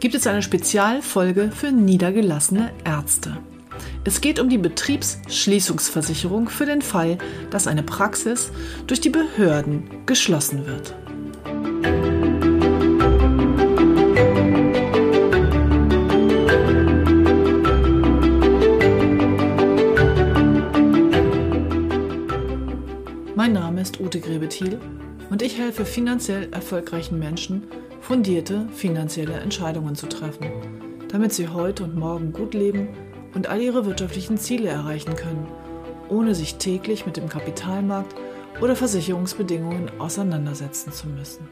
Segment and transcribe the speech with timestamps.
[0.00, 3.36] Gibt es eine Spezialfolge für niedergelassene Ärzte.
[4.04, 7.18] Es geht um die Betriebsschließungsversicherung für den Fall,
[7.50, 8.50] dass eine Praxis
[8.86, 10.94] durch die Behörden geschlossen wird.
[23.34, 24.78] Mein Name ist Ute Grebethiel
[25.30, 27.64] und ich helfe finanziell erfolgreichen Menschen,
[28.08, 30.46] fundierte finanzielle Entscheidungen zu treffen,
[31.08, 32.88] damit sie heute und morgen gut leben
[33.34, 35.46] und all ihre wirtschaftlichen Ziele erreichen können,
[36.08, 38.14] ohne sich täglich mit dem Kapitalmarkt
[38.62, 41.50] oder Versicherungsbedingungen auseinandersetzen zu müssen.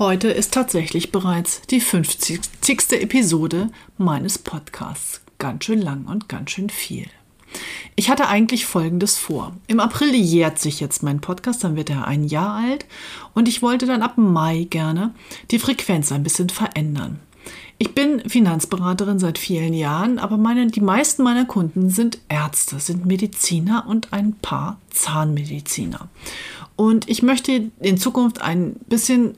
[0.00, 2.40] Heute ist tatsächlich bereits die 50.
[3.00, 5.20] Episode meines Podcasts.
[5.38, 7.06] Ganz schön lang und ganz schön viel.
[7.94, 9.52] Ich hatte eigentlich Folgendes vor.
[9.66, 12.86] Im April jährt sich jetzt mein Podcast, dann wird er ein Jahr alt
[13.34, 15.14] und ich wollte dann ab Mai gerne
[15.50, 17.20] die Frequenz ein bisschen verändern.
[17.78, 23.06] Ich bin Finanzberaterin seit vielen Jahren, aber meine, die meisten meiner Kunden sind Ärzte, sind
[23.06, 26.08] Mediziner und ein paar Zahnmediziner.
[26.76, 29.34] Und ich möchte in Zukunft ein bisschen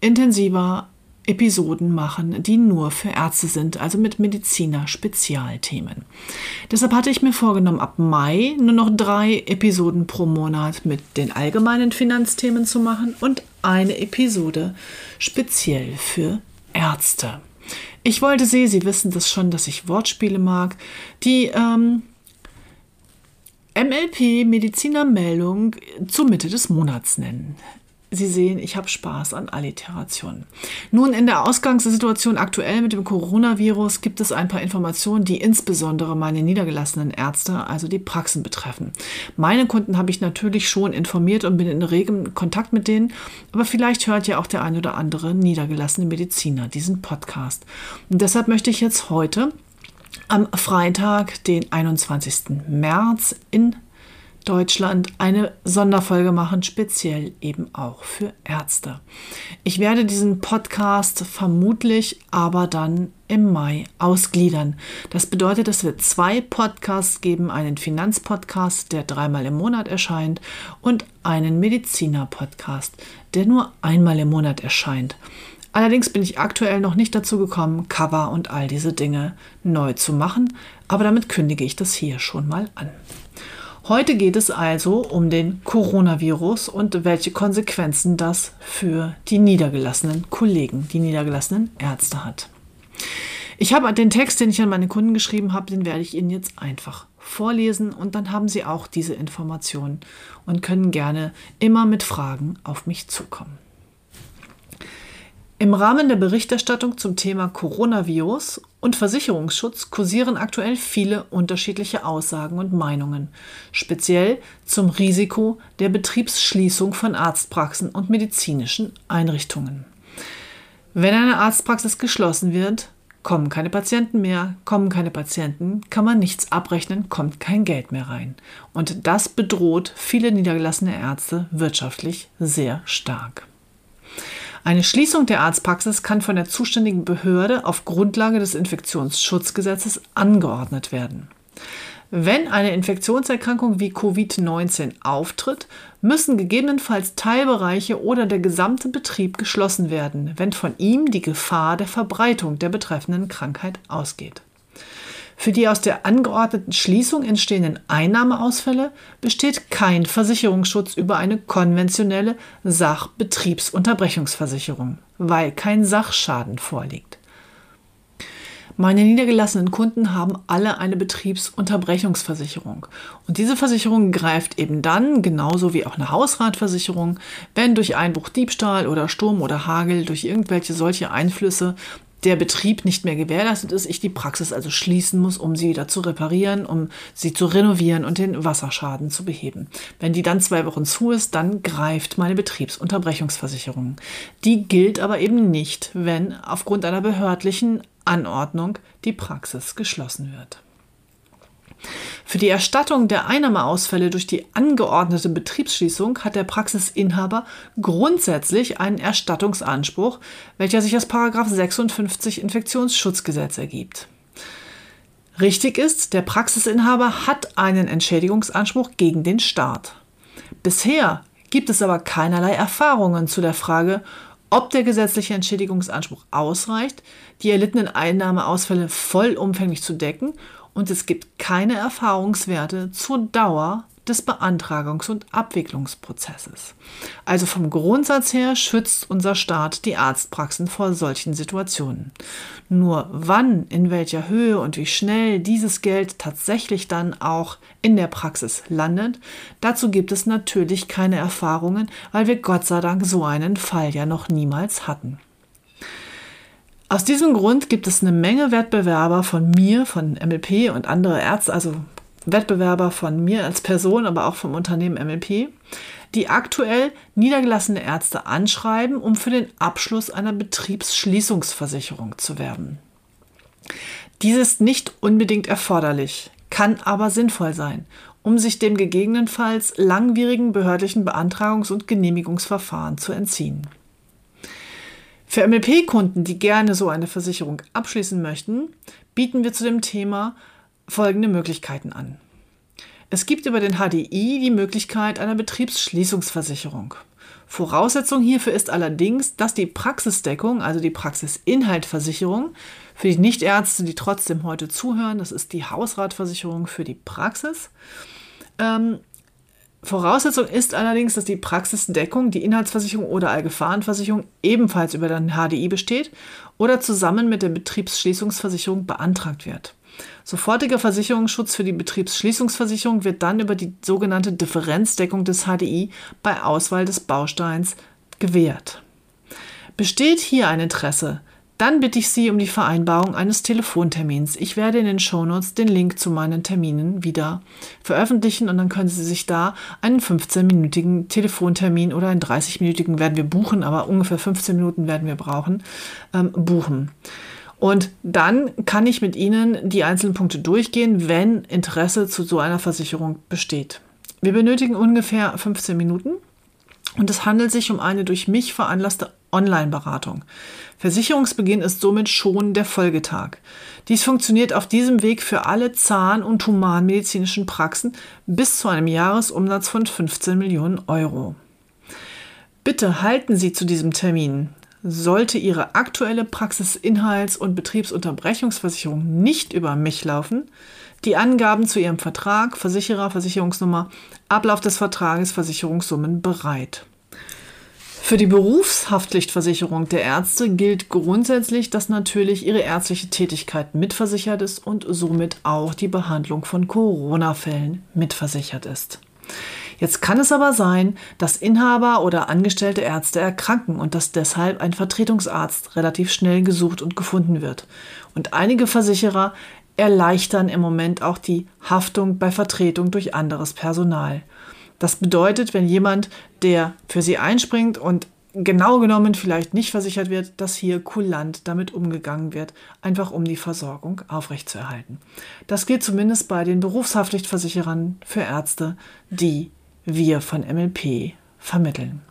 [0.00, 0.88] intensiver
[1.26, 6.04] Episoden machen, die nur für Ärzte sind, also mit Mediziner-Spezialthemen.
[6.70, 11.32] Deshalb hatte ich mir vorgenommen, ab Mai nur noch drei Episoden pro Monat mit den
[11.32, 14.74] allgemeinen Finanzthemen zu machen und eine Episode
[15.18, 16.40] speziell für
[16.72, 17.40] Ärzte.
[18.02, 20.76] Ich wollte Sie, Sie wissen das schon, dass ich Wortspiele mag,
[21.24, 22.02] die ähm,
[23.76, 25.74] MLP Medizinermeldung
[26.06, 27.56] zur Mitte des Monats nennen.
[28.16, 30.44] Sie sehen, ich habe Spaß an Alliteration.
[30.90, 36.16] Nun, in der Ausgangssituation aktuell mit dem Coronavirus gibt es ein paar Informationen, die insbesondere
[36.16, 38.92] meine niedergelassenen Ärzte, also die Praxen betreffen.
[39.36, 43.12] Meine Kunden habe ich natürlich schon informiert und bin in regem Kontakt mit denen,
[43.52, 47.64] aber vielleicht hört ja auch der ein oder andere niedergelassene Mediziner diesen Podcast.
[48.08, 49.52] Und deshalb möchte ich jetzt heute
[50.28, 52.66] am Freitag, den 21.
[52.68, 53.76] März in
[54.46, 59.00] Deutschland eine Sonderfolge machen, speziell eben auch für Ärzte.
[59.64, 64.76] Ich werde diesen Podcast vermutlich aber dann im Mai ausgliedern.
[65.10, 70.40] Das bedeutet, es wird zwei Podcasts geben, einen Finanzpodcast, der dreimal im Monat erscheint
[70.80, 72.94] und einen Mediziner-Podcast,
[73.34, 75.16] der nur einmal im Monat erscheint.
[75.72, 79.34] Allerdings bin ich aktuell noch nicht dazu gekommen, Cover und all diese Dinge
[79.64, 82.90] neu zu machen, aber damit kündige ich das hier schon mal an.
[83.88, 90.88] Heute geht es also um den Coronavirus und welche Konsequenzen das für die niedergelassenen Kollegen,
[90.92, 92.48] die niedergelassenen Ärzte hat.
[93.58, 96.30] Ich habe den Text, den ich an meine Kunden geschrieben habe, den werde ich Ihnen
[96.30, 100.00] jetzt einfach vorlesen und dann haben Sie auch diese Informationen
[100.46, 103.56] und können gerne immer mit Fragen auf mich zukommen.
[105.60, 112.72] Im Rahmen der Berichterstattung zum Thema Coronavirus und Versicherungsschutz kursieren aktuell viele unterschiedliche Aussagen und
[112.72, 113.26] Meinungen,
[113.72, 119.84] speziell zum Risiko der Betriebsschließung von Arztpraxen und medizinischen Einrichtungen.
[120.94, 122.90] Wenn eine Arztpraxis geschlossen wird,
[123.24, 128.08] kommen keine Patienten mehr, kommen keine Patienten, kann man nichts abrechnen, kommt kein Geld mehr
[128.08, 128.36] rein.
[128.72, 133.48] Und das bedroht viele niedergelassene Ärzte wirtschaftlich sehr stark.
[134.66, 141.28] Eine Schließung der Arztpraxis kann von der zuständigen Behörde auf Grundlage des Infektionsschutzgesetzes angeordnet werden.
[142.10, 145.68] Wenn eine Infektionserkrankung wie Covid-19 auftritt,
[146.00, 151.86] müssen gegebenenfalls Teilbereiche oder der gesamte Betrieb geschlossen werden, wenn von ihm die Gefahr der
[151.86, 154.42] Verbreitung der betreffenden Krankheit ausgeht.
[155.36, 164.96] Für die aus der angeordneten Schließung entstehenden Einnahmeausfälle besteht kein Versicherungsschutz über eine konventionelle Sachbetriebsunterbrechungsversicherung,
[165.18, 167.18] weil kein Sachschaden vorliegt.
[168.78, 172.86] Meine niedergelassenen Kunden haben alle eine Betriebsunterbrechungsversicherung.
[173.26, 177.18] Und diese Versicherung greift eben dann, genauso wie auch eine Hausratversicherung,
[177.54, 181.74] wenn durch Einbruch, Diebstahl oder Sturm oder Hagel, durch irgendwelche solche Einflüsse
[182.26, 185.86] der Betrieb nicht mehr gewährleistet ist, ich die Praxis also schließen muss, um sie wieder
[185.86, 189.68] zu reparieren, um sie zu renovieren und den Wasserschaden zu beheben.
[190.00, 193.96] Wenn die dann zwei Wochen zu ist, dann greift meine Betriebsunterbrechungsversicherung.
[194.44, 200.65] Die gilt aber eben nicht, wenn aufgrund einer behördlichen Anordnung die Praxis geschlossen wird.
[202.36, 207.46] Für die Erstattung der Einnahmeausfälle durch die angeordnete Betriebsschließung hat der Praxisinhaber
[207.80, 210.20] grundsätzlich einen Erstattungsanspruch,
[210.58, 214.08] welcher sich aus 56 Infektionsschutzgesetz ergibt.
[215.40, 219.94] Richtig ist, der Praxisinhaber hat einen Entschädigungsanspruch gegen den Staat.
[220.62, 224.02] Bisher gibt es aber keinerlei Erfahrungen zu der Frage,
[224.50, 227.02] ob der gesetzliche Entschädigungsanspruch ausreicht,
[227.42, 230.34] die erlittenen Einnahmeausfälle vollumfänglich zu decken
[230.76, 236.74] und es gibt keine Erfahrungswerte zur Dauer des Beantragungs- und Abwicklungsprozesses.
[237.24, 242.12] Also vom Grundsatz her schützt unser Staat die Arztpraxen vor solchen Situationen.
[242.68, 248.06] Nur wann, in welcher Höhe und wie schnell dieses Geld tatsächlich dann auch in der
[248.06, 249.18] Praxis landet,
[249.62, 254.04] dazu gibt es natürlich keine Erfahrungen, weil wir Gott sei Dank so einen Fall ja
[254.04, 255.18] noch niemals hatten.
[256.88, 261.52] Aus diesem Grund gibt es eine Menge Wettbewerber von mir, von MLP und andere Ärzte,
[261.52, 261.74] also
[262.26, 265.48] Wettbewerber von mir als Person, aber auch vom Unternehmen MLP,
[266.14, 272.78] die aktuell niedergelassene Ärzte anschreiben, um für den Abschluss einer Betriebsschließungsversicherung zu werben.
[274.22, 277.84] Dies ist nicht unbedingt erforderlich, kann aber sinnvoll sein,
[278.22, 283.66] um sich dem gegebenenfalls langwierigen behördlichen Beantragungs- und Genehmigungsverfahren zu entziehen.
[285.36, 288.70] Für MLP-Kunden, die gerne so eine Versicherung abschließen möchten,
[289.14, 290.34] bieten wir zu dem Thema
[290.88, 292.16] folgende Möglichkeiten an.
[293.10, 296.94] Es gibt über den HDI die Möglichkeit einer Betriebsschließungsversicherung.
[297.46, 302.54] Voraussetzung hierfür ist allerdings, dass die Praxisdeckung, also die Praxisinhaltversicherung,
[302.94, 307.68] für die Nichtärzte, die trotzdem heute zuhören, das ist die Hausratversicherung für die Praxis,
[308.58, 309.00] ähm,
[309.82, 316.10] Voraussetzung ist allerdings, dass die Praxisdeckung, die Inhaltsversicherung oder Allgefahrenversicherung ebenfalls über den HDI besteht
[316.58, 319.74] oder zusammen mit der Betriebsschließungsversicherung beantragt wird.
[320.24, 325.90] Sofortiger Versicherungsschutz für die Betriebsschließungsversicherung wird dann über die sogenannte Differenzdeckung des HDI
[326.22, 327.76] bei Auswahl des Bausteins
[328.18, 328.82] gewährt.
[329.76, 331.20] Besteht hier ein Interesse,
[331.58, 334.36] dann bitte ich Sie um die Vereinbarung eines Telefontermins.
[334.36, 337.40] Ich werde in den Shownotes den Link zu meinen Terminen wieder
[337.82, 343.24] veröffentlichen und dann können Sie sich da einen 15-minütigen Telefontermin oder einen 30-minütigen werden wir
[343.24, 345.62] buchen, aber ungefähr 15 Minuten werden wir brauchen,
[346.12, 346.90] ähm, buchen.
[347.58, 352.58] Und dann kann ich mit Ihnen die einzelnen Punkte durchgehen, wenn Interesse zu so einer
[352.58, 353.80] Versicherung besteht.
[354.20, 356.10] Wir benötigen ungefähr 15 Minuten
[356.98, 360.24] und es handelt sich um eine durch mich veranlasste Online-Beratung.
[360.78, 363.36] Versicherungsbeginn ist somit schon der Folgetag.
[363.88, 367.92] Dies funktioniert auf diesem Weg für alle Zahn- und humanmedizinischen Praxen
[368.26, 371.34] bis zu einem Jahresumsatz von 15 Millionen Euro.
[372.64, 374.48] Bitte halten Sie zu diesem Termin.
[374.82, 380.44] Sollte Ihre aktuelle Praxisinhalts- und Betriebsunterbrechungsversicherung nicht über mich laufen,
[381.04, 383.90] die Angaben zu Ihrem Vertrag, Versicherer, Versicherungsnummer,
[384.28, 386.86] Ablauf des Vertrages, Versicherungssummen bereit.
[388.06, 394.86] Für die Berufshaftpflichtversicherung der Ärzte gilt grundsätzlich, dass natürlich ihre ärztliche Tätigkeit mitversichert ist und
[394.88, 399.00] somit auch die Behandlung von Corona-Fällen mitversichert ist.
[399.80, 404.72] Jetzt kann es aber sein, dass Inhaber oder angestellte Ärzte erkranken und dass deshalb ein
[404.72, 407.66] Vertretungsarzt relativ schnell gesucht und gefunden wird.
[408.14, 409.34] Und einige Versicherer
[409.76, 414.22] erleichtern im Moment auch die Haftung bei Vertretung durch anderes Personal.
[414.78, 416.10] Das bedeutet, wenn jemand,
[416.42, 418.06] der für sie einspringt und
[418.44, 422.52] genau genommen vielleicht nicht versichert wird, dass hier kulant damit umgegangen wird,
[422.82, 424.98] einfach um die Versorgung aufrechtzuerhalten.
[425.46, 428.76] Das gilt zumindest bei den Berufshaftpflichtversicherern für Ärzte,
[429.08, 429.50] die
[429.86, 432.02] wir von MLP vermitteln.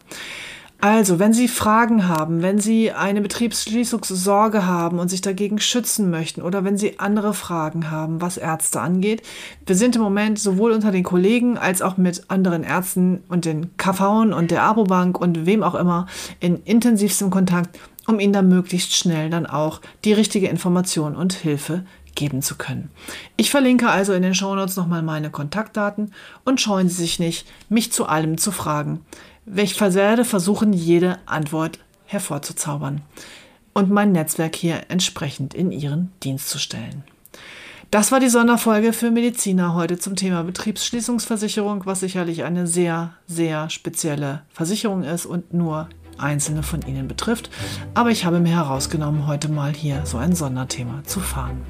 [0.87, 6.43] Also, wenn Sie Fragen haben, wenn Sie eine Betriebsschließungssorge haben und sich dagegen schützen möchten
[6.43, 9.23] oder wenn Sie andere Fragen haben, was Ärzte angeht,
[9.65, 13.75] wir sind im Moment sowohl unter den Kollegen als auch mit anderen Ärzten und den
[13.77, 16.05] KV und der Abobank und wem auch immer
[16.39, 21.83] in intensivstem Kontakt, um Ihnen da möglichst schnell dann auch die richtige Information und Hilfe
[22.13, 22.91] geben zu können.
[23.37, 26.13] Ich verlinke also in den Shownotes nochmal meine Kontaktdaten
[26.43, 29.01] und scheuen Sie sich nicht, mich zu allem zu fragen.
[29.45, 33.01] Ich werde versuchen, jede Antwort hervorzuzaubern
[33.73, 37.03] und mein Netzwerk hier entsprechend in Ihren Dienst zu stellen.
[37.91, 43.69] Das war die Sonderfolge für Mediziner heute zum Thema Betriebsschließungsversicherung, was sicherlich eine sehr, sehr
[43.69, 47.51] spezielle Versicherung ist und nur einzelne von Ihnen betrifft.
[47.93, 51.61] Aber ich habe mir herausgenommen, heute mal hier so ein Sonderthema zu fahren.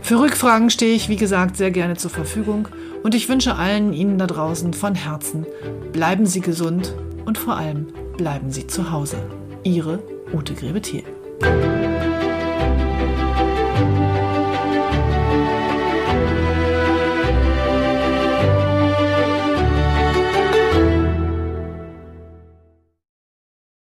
[0.00, 2.68] Für Rückfragen stehe ich, wie gesagt, sehr gerne zur Verfügung
[3.04, 5.46] und ich wünsche allen Ihnen da draußen von Herzen,
[5.92, 6.96] bleiben Sie gesund
[7.26, 9.18] und vor allem bleiben Sie zu Hause.
[9.62, 11.04] Ihre Ute Grebethiel.